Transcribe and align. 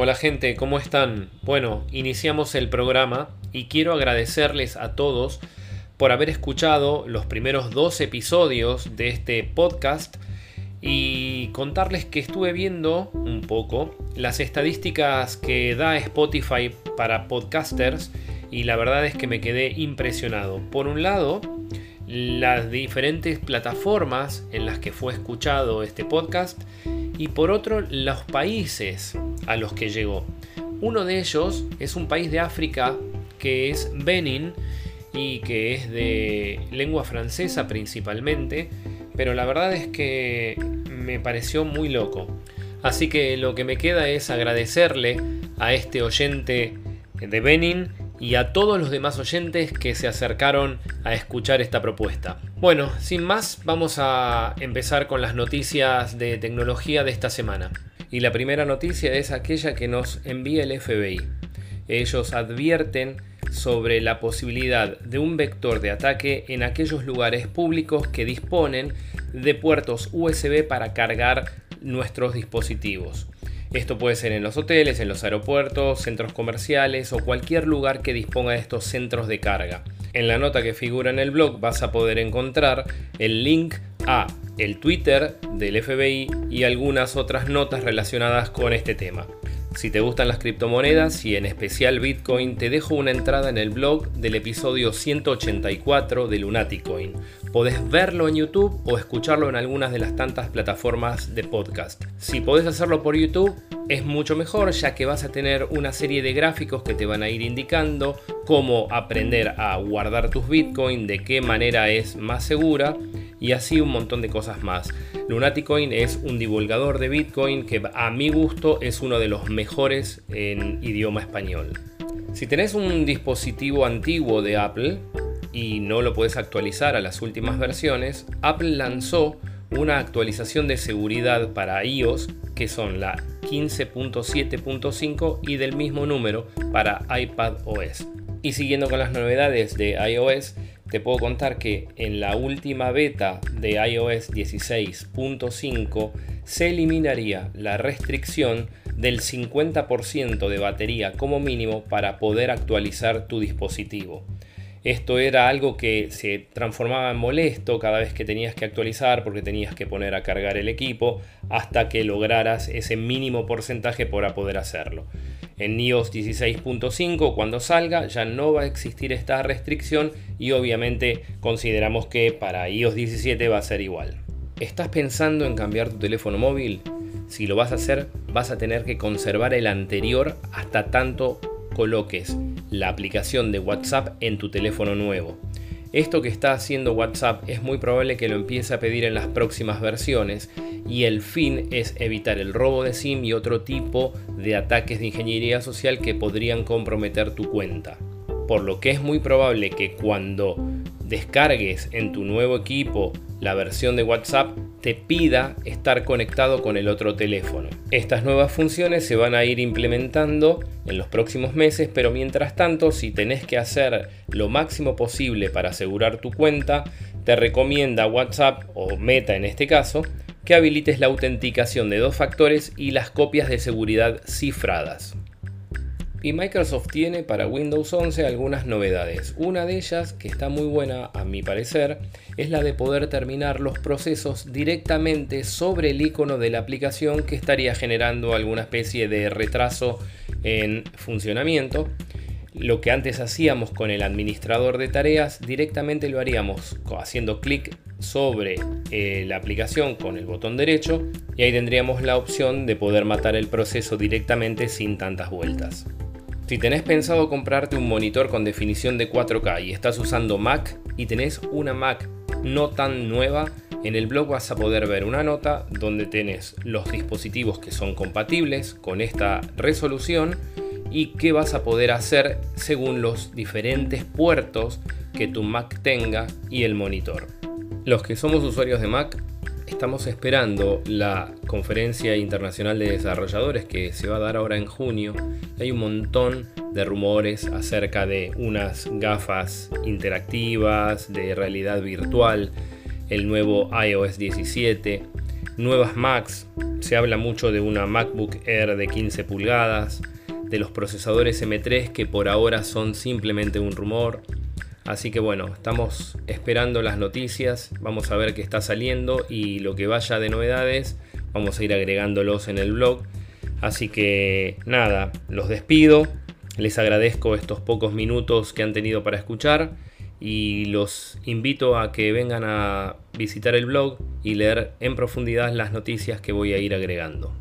Hola 0.00 0.14
gente, 0.14 0.54
¿cómo 0.54 0.78
están? 0.78 1.28
Bueno, 1.42 1.84
iniciamos 1.90 2.54
el 2.54 2.68
programa 2.68 3.30
y 3.52 3.64
quiero 3.64 3.92
agradecerles 3.94 4.76
a 4.76 4.94
todos 4.94 5.40
por 5.96 6.12
haber 6.12 6.30
escuchado 6.30 7.04
los 7.08 7.26
primeros 7.26 7.72
dos 7.72 8.00
episodios 8.00 8.96
de 8.96 9.08
este 9.08 9.42
podcast 9.42 10.14
y 10.80 11.48
contarles 11.48 12.04
que 12.04 12.20
estuve 12.20 12.52
viendo 12.52 13.10
un 13.12 13.40
poco 13.40 13.96
las 14.14 14.38
estadísticas 14.38 15.36
que 15.36 15.74
da 15.74 15.96
Spotify 15.96 16.70
para 16.96 17.26
podcasters 17.26 18.12
y 18.52 18.62
la 18.62 18.76
verdad 18.76 19.04
es 19.04 19.16
que 19.16 19.26
me 19.26 19.40
quedé 19.40 19.72
impresionado. 19.72 20.60
Por 20.70 20.86
un 20.86 21.02
lado, 21.02 21.40
las 22.06 22.70
diferentes 22.70 23.40
plataformas 23.40 24.44
en 24.52 24.64
las 24.64 24.78
que 24.78 24.92
fue 24.92 25.12
escuchado 25.12 25.82
este 25.82 26.04
podcast 26.04 26.62
y 27.18 27.28
por 27.28 27.50
otro 27.50 27.82
los 27.82 28.22
países 28.22 29.18
a 29.46 29.56
los 29.56 29.72
que 29.72 29.90
llegó. 29.90 30.24
Uno 30.80 31.04
de 31.04 31.18
ellos 31.18 31.64
es 31.80 31.96
un 31.96 32.06
país 32.06 32.30
de 32.30 32.38
África 32.38 32.96
que 33.38 33.70
es 33.70 33.90
Benin 33.92 34.52
y 35.12 35.40
que 35.40 35.74
es 35.74 35.90
de 35.90 36.60
lengua 36.70 37.04
francesa 37.04 37.66
principalmente, 37.66 38.70
pero 39.16 39.34
la 39.34 39.44
verdad 39.44 39.72
es 39.72 39.88
que 39.88 40.56
me 40.88 41.18
pareció 41.18 41.64
muy 41.64 41.88
loco. 41.88 42.28
Así 42.82 43.08
que 43.08 43.36
lo 43.36 43.56
que 43.56 43.64
me 43.64 43.76
queda 43.76 44.08
es 44.08 44.30
agradecerle 44.30 45.20
a 45.58 45.74
este 45.74 46.02
oyente 46.02 46.74
de 47.14 47.40
Benin 47.40 47.88
y 48.20 48.34
a 48.34 48.52
todos 48.52 48.78
los 48.78 48.90
demás 48.90 49.18
oyentes 49.18 49.72
que 49.72 49.94
se 49.94 50.08
acercaron 50.08 50.78
a 51.04 51.14
escuchar 51.14 51.60
esta 51.60 51.80
propuesta. 51.80 52.38
Bueno, 52.56 52.90
sin 52.98 53.22
más, 53.22 53.60
vamos 53.64 53.96
a 53.98 54.54
empezar 54.60 55.06
con 55.06 55.22
las 55.22 55.34
noticias 55.34 56.18
de 56.18 56.38
tecnología 56.38 57.04
de 57.04 57.10
esta 57.10 57.30
semana. 57.30 57.70
Y 58.10 58.20
la 58.20 58.32
primera 58.32 58.64
noticia 58.64 59.12
es 59.14 59.30
aquella 59.30 59.74
que 59.74 59.88
nos 59.88 60.20
envía 60.24 60.62
el 60.62 60.80
FBI. 60.80 61.20
Ellos 61.88 62.32
advierten 62.32 63.16
sobre 63.50 64.00
la 64.00 64.20
posibilidad 64.20 64.98
de 65.00 65.18
un 65.18 65.36
vector 65.36 65.80
de 65.80 65.90
ataque 65.90 66.44
en 66.48 66.62
aquellos 66.62 67.04
lugares 67.04 67.46
públicos 67.46 68.08
que 68.08 68.24
disponen 68.24 68.92
de 69.32 69.54
puertos 69.54 70.08
USB 70.12 70.66
para 70.66 70.92
cargar 70.92 71.46
nuestros 71.80 72.34
dispositivos. 72.34 73.26
Esto 73.72 73.98
puede 73.98 74.16
ser 74.16 74.32
en 74.32 74.42
los 74.42 74.56
hoteles, 74.56 74.98
en 74.98 75.08
los 75.08 75.24
aeropuertos, 75.24 76.00
centros 76.00 76.32
comerciales 76.32 77.12
o 77.12 77.18
cualquier 77.18 77.66
lugar 77.66 78.00
que 78.00 78.14
disponga 78.14 78.52
de 78.52 78.58
estos 78.58 78.84
centros 78.84 79.28
de 79.28 79.40
carga. 79.40 79.84
En 80.14 80.26
la 80.26 80.38
nota 80.38 80.62
que 80.62 80.72
figura 80.72 81.10
en 81.10 81.18
el 81.18 81.30
blog 81.30 81.60
vas 81.60 81.82
a 81.82 81.92
poder 81.92 82.18
encontrar 82.18 82.84
el 83.18 83.44
link 83.44 83.74
a 84.06 84.26
el 84.56 84.78
Twitter 84.80 85.36
del 85.52 85.82
FBI 85.82 86.28
y 86.50 86.64
algunas 86.64 87.16
otras 87.16 87.48
notas 87.48 87.84
relacionadas 87.84 88.48
con 88.50 88.72
este 88.72 88.94
tema. 88.94 89.26
Si 89.78 89.92
te 89.92 90.00
gustan 90.00 90.26
las 90.26 90.38
criptomonedas 90.38 91.24
y 91.24 91.36
en 91.36 91.46
especial 91.46 92.00
Bitcoin, 92.00 92.56
te 92.56 92.68
dejo 92.68 92.96
una 92.96 93.12
entrada 93.12 93.48
en 93.48 93.58
el 93.58 93.70
blog 93.70 94.10
del 94.10 94.34
episodio 94.34 94.92
184 94.92 96.26
de 96.26 96.38
Lunaticoin. 96.40 97.12
Podés 97.52 97.88
verlo 97.88 98.26
en 98.26 98.34
YouTube 98.34 98.80
o 98.84 98.98
escucharlo 98.98 99.48
en 99.48 99.54
algunas 99.54 99.92
de 99.92 100.00
las 100.00 100.16
tantas 100.16 100.48
plataformas 100.48 101.32
de 101.36 101.44
podcast. 101.44 102.02
Si 102.18 102.40
podés 102.40 102.66
hacerlo 102.66 103.04
por 103.04 103.14
YouTube, 103.14 103.54
es 103.88 104.04
mucho 104.04 104.34
mejor 104.34 104.72
ya 104.72 104.96
que 104.96 105.06
vas 105.06 105.22
a 105.22 105.30
tener 105.30 105.68
una 105.70 105.92
serie 105.92 106.22
de 106.22 106.32
gráficos 106.32 106.82
que 106.82 106.94
te 106.94 107.06
van 107.06 107.22
a 107.22 107.28
ir 107.28 107.40
indicando 107.40 108.20
cómo 108.46 108.88
aprender 108.90 109.54
a 109.58 109.76
guardar 109.76 110.28
tus 110.28 110.48
Bitcoin, 110.48 111.06
de 111.06 111.22
qué 111.22 111.40
manera 111.40 111.88
es 111.88 112.16
más 112.16 112.42
segura 112.42 112.96
y 113.40 113.52
así 113.52 113.80
un 113.80 113.90
montón 113.90 114.22
de 114.22 114.28
cosas 114.28 114.62
más. 114.62 114.88
Lunaticoin 115.28 115.92
es 115.92 116.20
un 116.22 116.38
divulgador 116.38 116.98
de 116.98 117.08
Bitcoin 117.08 117.66
que 117.66 117.82
a 117.94 118.10
mi 118.10 118.30
gusto 118.30 118.80
es 118.80 119.00
uno 119.00 119.18
de 119.18 119.28
los 119.28 119.48
mejores 119.50 120.22
en 120.28 120.82
idioma 120.82 121.20
español. 121.20 121.72
Si 122.32 122.46
tenés 122.46 122.74
un 122.74 123.04
dispositivo 123.04 123.84
antiguo 123.86 124.42
de 124.42 124.56
Apple 124.56 124.98
y 125.52 125.80
no 125.80 126.02
lo 126.02 126.14
puedes 126.14 126.36
actualizar 126.36 126.94
a 126.96 127.00
las 127.00 127.22
últimas 127.22 127.58
versiones, 127.58 128.26
Apple 128.42 128.70
lanzó 128.70 129.36
una 129.70 129.98
actualización 129.98 130.66
de 130.68 130.76
seguridad 130.76 131.52
para 131.52 131.84
iOS 131.84 132.28
que 132.54 132.68
son 132.68 133.00
la 133.00 133.22
15.7.5 133.42 135.40
y 135.42 135.56
del 135.56 135.76
mismo 135.76 136.06
número 136.06 136.48
para 136.72 137.04
iPad 137.18 137.54
OS. 137.64 138.06
Y 138.42 138.52
siguiendo 138.52 138.88
con 138.88 138.98
las 138.98 139.12
novedades 139.12 139.76
de 139.76 139.92
iOS, 139.92 140.54
te 140.90 141.00
puedo 141.00 141.18
contar 141.18 141.58
que 141.58 141.88
en 141.96 142.20
la 142.20 142.36
última 142.36 142.90
beta 142.90 143.40
de 143.52 143.72
iOS 143.72 144.30
16.5 144.30 146.12
se 146.44 146.70
eliminaría 146.70 147.50
la 147.54 147.76
restricción 147.76 148.68
del 148.94 149.20
50% 149.20 150.48
de 150.48 150.58
batería 150.58 151.12
como 151.12 151.40
mínimo 151.40 151.84
para 151.84 152.18
poder 152.18 152.50
actualizar 152.50 153.28
tu 153.28 153.38
dispositivo. 153.38 154.24
Esto 154.84 155.18
era 155.18 155.48
algo 155.48 155.76
que 155.76 156.10
se 156.10 156.46
transformaba 156.52 157.10
en 157.10 157.16
molesto 157.16 157.78
cada 157.78 157.98
vez 157.98 158.12
que 158.12 158.24
tenías 158.24 158.54
que 158.54 158.64
actualizar 158.64 159.24
porque 159.24 159.42
tenías 159.42 159.74
que 159.74 159.86
poner 159.86 160.14
a 160.14 160.22
cargar 160.22 160.56
el 160.56 160.68
equipo 160.68 161.20
hasta 161.50 161.88
que 161.88 162.04
lograras 162.04 162.68
ese 162.68 162.96
mínimo 162.96 163.44
porcentaje 163.44 164.06
para 164.06 164.34
poder 164.34 164.56
hacerlo. 164.56 165.06
En 165.58 165.78
iOS 165.80 166.12
16.5 166.12 167.34
cuando 167.34 167.58
salga 167.58 168.06
ya 168.06 168.24
no 168.24 168.52
va 168.52 168.62
a 168.62 168.66
existir 168.66 169.12
esta 169.12 169.42
restricción 169.42 170.12
y 170.38 170.52
obviamente 170.52 171.22
consideramos 171.40 172.06
que 172.06 172.32
para 172.32 172.68
iOS 172.68 172.94
17 172.94 173.48
va 173.48 173.58
a 173.58 173.62
ser 173.62 173.80
igual. 173.80 174.16
¿Estás 174.60 174.88
pensando 174.88 175.44
en 175.46 175.54
cambiar 175.54 175.88
tu 175.88 175.98
teléfono 175.98 176.38
móvil? 176.38 176.80
Si 177.28 177.46
lo 177.46 177.56
vas 177.56 177.72
a 177.72 177.76
hacer, 177.76 178.08
vas 178.32 178.50
a 178.50 178.58
tener 178.58 178.84
que 178.84 178.98
conservar 178.98 179.52
el 179.54 179.66
anterior 179.66 180.36
hasta 180.52 180.90
tanto 180.90 181.40
coloques 181.74 182.36
la 182.70 182.88
aplicación 182.88 183.52
de 183.52 183.60
WhatsApp 183.60 184.16
en 184.20 184.38
tu 184.38 184.50
teléfono 184.50 184.94
nuevo. 184.94 185.38
Esto 185.92 186.20
que 186.20 186.28
está 186.28 186.52
haciendo 186.52 186.92
WhatsApp 186.92 187.48
es 187.48 187.62
muy 187.62 187.78
probable 187.78 188.18
que 188.18 188.28
lo 188.28 188.36
empiece 188.36 188.74
a 188.74 188.78
pedir 188.78 189.04
en 189.04 189.14
las 189.14 189.26
próximas 189.28 189.80
versiones 189.80 190.50
y 190.86 191.04
el 191.04 191.22
fin 191.22 191.68
es 191.70 191.94
evitar 191.98 192.38
el 192.38 192.52
robo 192.52 192.84
de 192.84 192.92
SIM 192.92 193.24
y 193.24 193.32
otro 193.32 193.62
tipo 193.62 194.12
de 194.36 194.54
ataques 194.54 195.00
de 195.00 195.06
ingeniería 195.06 195.62
social 195.62 195.98
que 196.00 196.14
podrían 196.14 196.64
comprometer 196.64 197.34
tu 197.34 197.50
cuenta. 197.50 197.96
Por 198.46 198.64
lo 198.64 198.80
que 198.80 198.90
es 198.90 199.00
muy 199.00 199.18
probable 199.18 199.70
que 199.70 199.92
cuando 199.92 200.56
descargues 201.04 201.88
en 201.92 202.12
tu 202.12 202.22
nuevo 202.22 202.56
equipo 202.56 203.14
la 203.40 203.54
versión 203.54 203.96
de 203.96 204.02
WhatsApp 204.02 204.56
te 204.80 204.94
pida 204.94 205.56
estar 205.64 206.04
conectado 206.04 206.62
con 206.62 206.76
el 206.76 206.88
otro 206.88 207.14
teléfono. 207.14 207.68
Estas 207.90 208.24
nuevas 208.24 208.52
funciones 208.52 209.06
se 209.06 209.16
van 209.16 209.34
a 209.34 209.44
ir 209.44 209.58
implementando 209.58 210.60
en 210.86 210.98
los 210.98 211.08
próximos 211.08 211.54
meses, 211.54 211.88
pero 211.92 212.10
mientras 212.10 212.56
tanto, 212.56 212.92
si 212.92 213.10
tenés 213.10 213.44
que 213.44 213.58
hacer 213.58 214.08
lo 214.28 214.48
máximo 214.48 214.96
posible 214.96 215.50
para 215.50 215.70
asegurar 215.70 216.18
tu 216.18 216.30
cuenta, 216.30 216.84
te 217.24 217.36
recomienda 217.36 218.06
WhatsApp 218.06 218.64
o 218.74 218.96
Meta 218.96 219.36
en 219.36 219.44
este 219.44 219.66
caso, 219.66 220.02
que 220.44 220.54
habilites 220.54 220.98
la 220.98 221.08
autenticación 221.08 221.90
de 221.90 221.98
dos 221.98 222.16
factores 222.16 222.72
y 222.76 222.92
las 222.92 223.10
copias 223.10 223.48
de 223.48 223.58
seguridad 223.58 224.20
cifradas. 224.26 225.14
Y 226.20 226.32
Microsoft 226.32 226.88
tiene 226.90 227.22
para 227.22 227.46
Windows 227.46 227.92
11 227.92 228.26
algunas 228.26 228.66
novedades. 228.66 229.34
Una 229.36 229.66
de 229.66 229.76
ellas, 229.76 230.12
que 230.12 230.26
está 230.26 230.48
muy 230.48 230.66
buena 230.66 231.10
a 231.14 231.24
mi 231.24 231.42
parecer, 231.44 231.98
es 232.36 232.50
la 232.50 232.62
de 232.62 232.74
poder 232.74 233.06
terminar 233.08 233.60
los 233.60 233.78
procesos 233.78 234.52
directamente 234.52 235.44
sobre 235.44 235.90
el 235.90 236.02
icono 236.02 236.36
de 236.36 236.50
la 236.50 236.58
aplicación 236.58 237.22
que 237.22 237.36
estaría 237.36 237.76
generando 237.76 238.34
alguna 238.34 238.62
especie 238.62 239.06
de 239.06 239.30
retraso 239.30 240.00
en 240.42 240.82
funcionamiento. 240.96 241.88
Lo 242.52 242.80
que 242.80 242.90
antes 242.90 243.20
hacíamos 243.20 243.70
con 243.70 243.92
el 243.92 244.02
administrador 244.02 244.78
de 244.78 244.88
tareas, 244.88 245.40
directamente 245.40 246.08
lo 246.08 246.18
haríamos 246.18 246.76
haciendo 246.98 247.40
clic 247.40 247.76
sobre 248.00 248.56
eh, 248.90 249.24
la 249.28 249.36
aplicación 249.36 249.94
con 249.94 250.16
el 250.16 250.26
botón 250.26 250.56
derecho 250.56 251.04
y 251.36 251.44
ahí 251.44 251.52
tendríamos 251.52 252.02
la 252.02 252.16
opción 252.16 252.66
de 252.66 252.74
poder 252.74 253.04
matar 253.04 253.36
el 253.36 253.46
proceso 253.46 253.96
directamente 253.96 254.68
sin 254.68 254.98
tantas 254.98 255.30
vueltas. 255.30 255.86
Si 256.48 256.56
tenés 256.56 256.80
pensado 256.80 257.28
comprarte 257.28 257.76
un 257.76 257.86
monitor 257.86 258.30
con 258.30 258.42
definición 258.42 258.96
de 258.96 259.12
4K 259.12 259.66
y 259.66 259.72
estás 259.72 259.98
usando 259.98 260.38
Mac 260.38 260.78
y 260.96 261.04
tenés 261.04 261.42
una 261.52 261.74
Mac 261.74 262.08
no 262.42 262.70
tan 262.70 263.10
nueva, 263.10 263.50
en 263.84 263.94
el 263.94 264.06
blog 264.06 264.28
vas 264.28 264.50
a 264.50 264.56
poder 264.56 264.86
ver 264.86 265.04
una 265.04 265.22
nota 265.22 265.66
donde 265.68 266.06
tenés 266.06 266.56
los 266.64 266.90
dispositivos 266.90 267.58
que 267.58 267.70
son 267.70 267.94
compatibles 267.94 268.72
con 268.72 269.02
esta 269.02 269.42
resolución 269.58 270.36
y 270.90 271.08
qué 271.18 271.32
vas 271.32 271.52
a 271.52 271.62
poder 271.62 271.90
hacer 271.90 272.38
según 272.54 273.02
los 273.02 273.34
diferentes 273.34 274.04
puertos 274.04 274.80
que 275.12 275.28
tu 275.28 275.42
Mac 275.42 275.80
tenga 275.82 276.28
y 276.48 276.62
el 276.62 276.74
monitor. 276.74 277.26
Los 277.84 278.02
que 278.02 278.16
somos 278.16 278.42
usuarios 278.42 278.80
de 278.80 278.88
Mac 278.88 279.22
estamos 279.68 280.06
esperando 280.06 280.82
la 280.86 281.32
conferencia 281.46 282.16
internacional 282.16 282.78
de 282.78 282.90
desarrolladores 282.90 283.64
que 283.66 283.92
se 283.92 284.08
va 284.08 284.16
a 284.16 284.20
dar 284.20 284.36
ahora 284.36 284.56
en 284.56 284.66
junio. 284.66 285.14
Hay 285.60 285.70
un 285.70 285.78
montón 285.78 286.48
de 286.72 286.84
rumores 286.84 287.46
acerca 287.46 288.06
de 288.06 288.32
unas 288.36 288.88
gafas 288.94 289.70
interactivas, 289.84 291.12
de 291.12 291.34
realidad 291.34 291.82
virtual, 291.82 292.50
el 293.08 293.28
nuevo 293.28 293.70
iOS 293.84 294.18
17. 294.18 295.02
nuevas 295.56 295.96
Macs, 295.96 296.46
se 296.80 296.96
habla 296.96 297.16
mucho 297.16 297.52
de 297.52 297.60
una 297.60 297.86
MacBook 297.86 298.36
Air 298.46 298.76
de 298.76 298.86
15 298.86 299.24
pulgadas, 299.24 300.00
de 300.44 300.58
los 300.58 300.70
procesadores 300.70 301.42
M3 301.42 301.92
que 301.92 302.06
por 302.06 302.28
ahora 302.28 302.64
son 302.64 302.94
simplemente 302.94 303.58
un 303.60 303.72
rumor. 303.72 304.22
Así 304.88 305.10
que 305.10 305.20
bueno, 305.20 305.48
estamos 305.48 306.16
esperando 306.28 306.80
las 306.80 306.96
noticias, 306.96 307.72
vamos 307.78 308.10
a 308.10 308.16
ver 308.16 308.32
qué 308.32 308.40
está 308.40 308.62
saliendo 308.62 309.26
y 309.28 309.58
lo 309.58 309.74
que 309.74 309.86
vaya 309.86 310.18
de 310.18 310.30
novedades 310.30 310.96
vamos 311.34 311.58
a 311.58 311.64
ir 311.64 311.74
agregándolos 311.74 312.48
en 312.48 312.56
el 312.56 312.72
blog. 312.72 313.02
Así 313.60 313.90
que 313.90 314.56
nada, 314.64 315.12
los 315.28 315.50
despido, 315.50 316.08
les 316.56 316.78
agradezco 316.78 317.34
estos 317.34 317.60
pocos 317.60 317.92
minutos 317.92 318.54
que 318.54 318.62
han 318.62 318.72
tenido 318.72 319.02
para 319.02 319.18
escuchar 319.18 319.72
y 320.20 320.64
los 320.64 321.18
invito 321.26 321.78
a 321.78 321.92
que 321.92 322.10
vengan 322.12 322.44
a 322.46 322.96
visitar 323.12 323.54
el 323.56 323.66
blog 323.66 323.98
y 324.24 324.36
leer 324.36 324.72
en 324.80 324.96
profundidad 324.96 325.52
las 325.52 325.70
noticias 325.70 326.22
que 326.22 326.32
voy 326.32 326.54
a 326.54 326.58
ir 326.58 326.74
agregando. 326.74 327.34